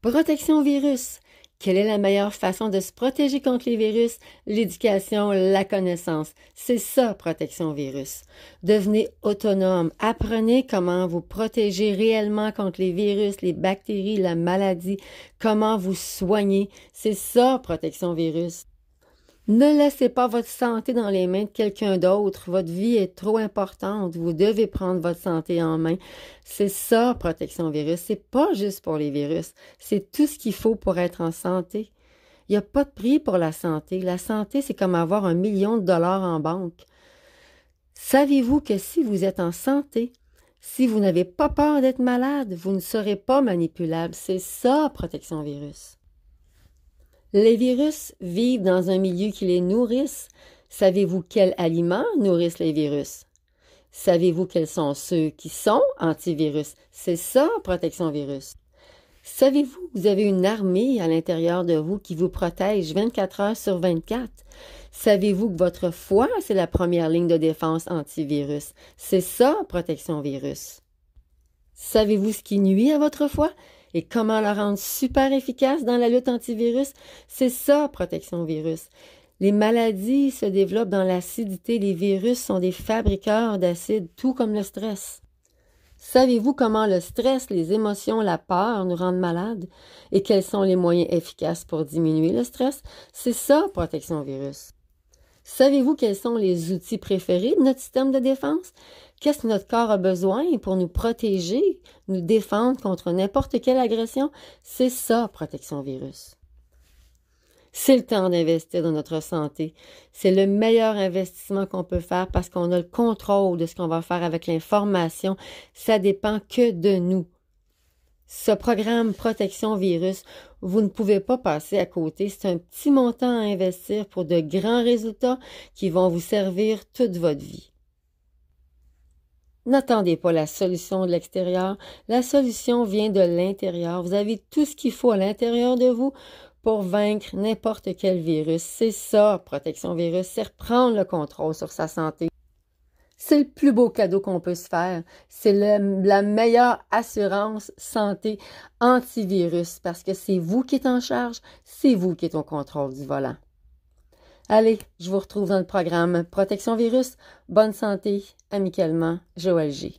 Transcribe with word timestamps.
Protection 0.00 0.62
virus. 0.62 1.18
Quelle 1.58 1.76
est 1.76 1.84
la 1.84 1.98
meilleure 1.98 2.32
façon 2.32 2.68
de 2.68 2.78
se 2.78 2.92
protéger 2.92 3.40
contre 3.40 3.68
les 3.68 3.76
virus? 3.76 4.18
L'éducation, 4.46 5.32
la 5.32 5.64
connaissance. 5.64 6.34
C'est 6.54 6.78
ça, 6.78 7.14
protection 7.14 7.72
virus. 7.72 8.22
Devenez 8.62 9.08
autonome. 9.22 9.90
Apprenez 9.98 10.64
comment 10.64 11.08
vous 11.08 11.20
protéger 11.20 11.94
réellement 11.94 12.52
contre 12.52 12.80
les 12.80 12.92
virus, 12.92 13.40
les 13.42 13.52
bactéries, 13.52 14.18
la 14.18 14.36
maladie, 14.36 14.98
comment 15.40 15.76
vous 15.76 15.96
soigner? 15.96 16.70
C'est 16.92 17.14
ça, 17.14 17.60
protection 17.60 18.14
virus. 18.14 18.66
Ne 19.48 19.78
laissez 19.78 20.10
pas 20.10 20.28
votre 20.28 20.46
santé 20.46 20.92
dans 20.92 21.08
les 21.08 21.26
mains 21.26 21.44
de 21.44 21.48
quelqu'un 21.48 21.96
d'autre. 21.96 22.50
Votre 22.50 22.70
vie 22.70 22.96
est 22.96 23.14
trop 23.14 23.38
importante. 23.38 24.14
Vous 24.14 24.34
devez 24.34 24.66
prendre 24.66 25.00
votre 25.00 25.20
santé 25.20 25.62
en 25.62 25.78
main. 25.78 25.96
C'est 26.44 26.68
ça, 26.68 27.16
protection 27.18 27.70
virus. 27.70 28.00
C'est 28.00 28.30
pas 28.30 28.52
juste 28.52 28.84
pour 28.84 28.98
les 28.98 29.10
virus. 29.10 29.54
C'est 29.78 30.12
tout 30.12 30.26
ce 30.26 30.38
qu'il 30.38 30.52
faut 30.52 30.74
pour 30.74 30.98
être 30.98 31.22
en 31.22 31.32
santé. 31.32 31.90
Il 32.48 32.52
n'y 32.52 32.58
a 32.58 32.62
pas 32.62 32.84
de 32.84 32.90
prix 32.90 33.20
pour 33.20 33.38
la 33.38 33.52
santé. 33.52 34.00
La 34.00 34.18
santé, 34.18 34.60
c'est 34.60 34.74
comme 34.74 34.94
avoir 34.94 35.24
un 35.24 35.34
million 35.34 35.78
de 35.78 35.82
dollars 35.82 36.22
en 36.22 36.40
banque. 36.40 36.84
Savez-vous 37.94 38.60
que 38.60 38.76
si 38.76 39.02
vous 39.02 39.24
êtes 39.24 39.40
en 39.40 39.52
santé, 39.52 40.12
si 40.60 40.86
vous 40.86 41.00
n'avez 41.00 41.24
pas 41.24 41.48
peur 41.48 41.80
d'être 41.80 42.00
malade, 42.00 42.52
vous 42.52 42.72
ne 42.72 42.80
serez 42.80 43.16
pas 43.16 43.40
manipulable. 43.40 44.14
C'est 44.14 44.40
ça, 44.40 44.90
protection 44.92 45.42
virus. 45.42 45.97
Les 47.34 47.56
virus 47.56 48.14
vivent 48.22 48.62
dans 48.62 48.88
un 48.88 48.96
milieu 48.96 49.30
qui 49.30 49.44
les 49.44 49.60
nourrisse. 49.60 50.28
Savez-vous 50.70 51.22
quels 51.22 51.54
aliments 51.58 52.06
nourrissent 52.18 52.58
les 52.58 52.72
virus? 52.72 53.24
Savez-vous 53.92 54.46
quels 54.46 54.66
sont 54.66 54.94
ceux 54.94 55.28
qui 55.28 55.50
sont 55.50 55.82
antivirus? 55.98 56.74
C'est 56.90 57.16
ça, 57.16 57.50
protection 57.64 58.10
virus. 58.10 58.54
Savez-vous 59.22 59.88
que 59.88 59.98
vous 59.98 60.06
avez 60.06 60.22
une 60.22 60.46
armée 60.46 61.02
à 61.02 61.08
l'intérieur 61.08 61.66
de 61.66 61.74
vous 61.74 61.98
qui 61.98 62.14
vous 62.14 62.30
protège 62.30 62.94
24 62.94 63.40
heures 63.40 63.56
sur 63.56 63.78
24? 63.78 64.30
Savez-vous 64.90 65.50
que 65.50 65.58
votre 65.58 65.90
foi, 65.90 66.28
c'est 66.40 66.54
la 66.54 66.66
première 66.66 67.10
ligne 67.10 67.28
de 67.28 67.36
défense 67.36 67.84
antivirus? 67.90 68.72
C'est 68.96 69.20
ça, 69.20 69.58
protection 69.68 70.22
virus. 70.22 70.80
Savez-vous 71.74 72.32
ce 72.32 72.42
qui 72.42 72.58
nuit 72.58 72.90
à 72.90 72.98
votre 72.98 73.28
foi? 73.28 73.50
Et 73.98 74.02
comment 74.02 74.40
la 74.40 74.54
rendre 74.54 74.78
super 74.78 75.32
efficace 75.32 75.84
dans 75.84 75.96
la 75.96 76.08
lutte 76.08 76.28
antivirus, 76.28 76.92
c'est 77.26 77.48
ça, 77.48 77.88
protection 77.88 78.44
virus. 78.44 78.90
Les 79.40 79.50
maladies 79.50 80.30
se 80.30 80.46
développent 80.46 80.88
dans 80.88 81.02
l'acidité. 81.02 81.80
Les 81.80 81.94
virus 81.94 82.38
sont 82.38 82.60
des 82.60 82.70
fabricants 82.70 83.58
d'acide, 83.58 84.06
tout 84.14 84.34
comme 84.34 84.54
le 84.54 84.62
stress. 84.62 85.20
Savez-vous 85.96 86.54
comment 86.54 86.86
le 86.86 87.00
stress, 87.00 87.50
les 87.50 87.72
émotions, 87.72 88.20
la 88.20 88.38
peur 88.38 88.84
nous 88.84 88.94
rendent 88.94 89.18
malades? 89.18 89.66
Et 90.12 90.22
quels 90.22 90.44
sont 90.44 90.62
les 90.62 90.76
moyens 90.76 91.08
efficaces 91.10 91.64
pour 91.64 91.84
diminuer 91.84 92.30
le 92.30 92.44
stress? 92.44 92.84
C'est 93.12 93.32
ça, 93.32 93.66
protection 93.74 94.22
virus. 94.22 94.70
Savez-vous 95.50 95.96
quels 95.96 96.14
sont 96.14 96.36
les 96.36 96.72
outils 96.72 96.98
préférés 96.98 97.54
de 97.58 97.64
notre 97.64 97.80
système 97.80 98.12
de 98.12 98.18
défense? 98.18 98.74
Qu'est-ce 99.18 99.40
que 99.40 99.46
notre 99.46 99.66
corps 99.66 99.90
a 99.90 99.96
besoin 99.96 100.44
pour 100.58 100.76
nous 100.76 100.88
protéger, 100.88 101.80
nous 102.06 102.20
défendre 102.20 102.78
contre 102.80 103.12
n'importe 103.12 103.58
quelle 103.62 103.78
agression? 103.78 104.30
C'est 104.62 104.90
ça, 104.90 105.26
protection 105.32 105.80
virus. 105.80 106.36
C'est 107.72 107.96
le 107.96 108.04
temps 108.04 108.28
d'investir 108.28 108.82
dans 108.82 108.92
notre 108.92 109.22
santé. 109.22 109.74
C'est 110.12 110.32
le 110.32 110.46
meilleur 110.46 110.96
investissement 110.96 111.64
qu'on 111.64 111.82
peut 111.82 112.00
faire 112.00 112.28
parce 112.28 112.50
qu'on 112.50 112.70
a 112.70 112.76
le 112.76 112.84
contrôle 112.84 113.56
de 113.56 113.64
ce 113.64 113.74
qu'on 113.74 113.88
va 113.88 114.02
faire 114.02 114.22
avec 114.22 114.46
l'information. 114.46 115.36
Ça 115.72 115.98
dépend 115.98 116.40
que 116.40 116.72
de 116.72 116.98
nous. 116.98 117.26
Ce 118.30 118.52
programme 118.52 119.14
Protection 119.14 119.76
Virus, 119.76 120.22
vous 120.60 120.82
ne 120.82 120.88
pouvez 120.88 121.18
pas 121.18 121.38
passer 121.38 121.78
à 121.78 121.86
côté. 121.86 122.28
C'est 122.28 122.46
un 122.46 122.58
petit 122.58 122.90
montant 122.90 123.38
à 123.38 123.44
investir 123.44 124.06
pour 124.06 124.26
de 124.26 124.40
grands 124.40 124.84
résultats 124.84 125.38
qui 125.74 125.88
vont 125.88 126.10
vous 126.10 126.20
servir 126.20 126.84
toute 126.92 127.16
votre 127.16 127.40
vie. 127.40 127.72
N'attendez 129.64 130.18
pas 130.18 130.32
la 130.32 130.46
solution 130.46 131.06
de 131.06 131.10
l'extérieur. 131.10 131.78
La 132.06 132.20
solution 132.20 132.84
vient 132.84 133.08
de 133.08 133.20
l'intérieur. 133.20 134.02
Vous 134.02 134.12
avez 134.12 134.36
tout 134.50 134.66
ce 134.66 134.76
qu'il 134.76 134.92
faut 134.92 135.10
à 135.10 135.16
l'intérieur 135.16 135.76
de 135.76 135.88
vous 135.88 136.12
pour 136.62 136.82
vaincre 136.82 137.34
n'importe 137.34 137.96
quel 137.96 138.18
virus. 138.18 138.62
C'est 138.62 138.92
ça, 138.92 139.42
protection 139.42 139.94
virus, 139.94 140.26
c'est 140.26 140.42
reprendre 140.42 140.96
le 140.96 141.04
contrôle 141.04 141.54
sur 141.54 141.72
sa 141.72 141.88
santé. 141.88 142.28
C'est 143.20 143.38
le 143.38 143.48
plus 143.48 143.72
beau 143.72 143.90
cadeau 143.90 144.20
qu'on 144.20 144.38
peut 144.40 144.54
se 144.54 144.68
faire. 144.68 145.02
C'est 145.28 145.52
la 145.52 146.22
meilleure 146.22 146.78
assurance 146.92 147.72
santé 147.76 148.38
antivirus 148.80 149.80
parce 149.80 150.04
que 150.04 150.14
c'est 150.14 150.38
vous 150.38 150.62
qui 150.62 150.76
êtes 150.76 150.86
en 150.86 151.00
charge, 151.00 151.40
c'est 151.64 151.96
vous 151.96 152.14
qui 152.14 152.26
êtes 152.26 152.36
au 152.36 152.44
contrôle 152.44 152.94
du 152.94 153.04
volant. 153.04 153.36
Allez, 154.48 154.78
je 154.98 155.10
vous 155.10 155.18
retrouve 155.18 155.48
dans 155.48 155.58
le 155.58 155.66
programme 155.66 156.24
Protection 156.24 156.76
Virus. 156.76 157.16
Bonne 157.50 157.74
santé, 157.74 158.24
amicalement, 158.50 159.18
Joël 159.36 159.72
G. 159.72 159.94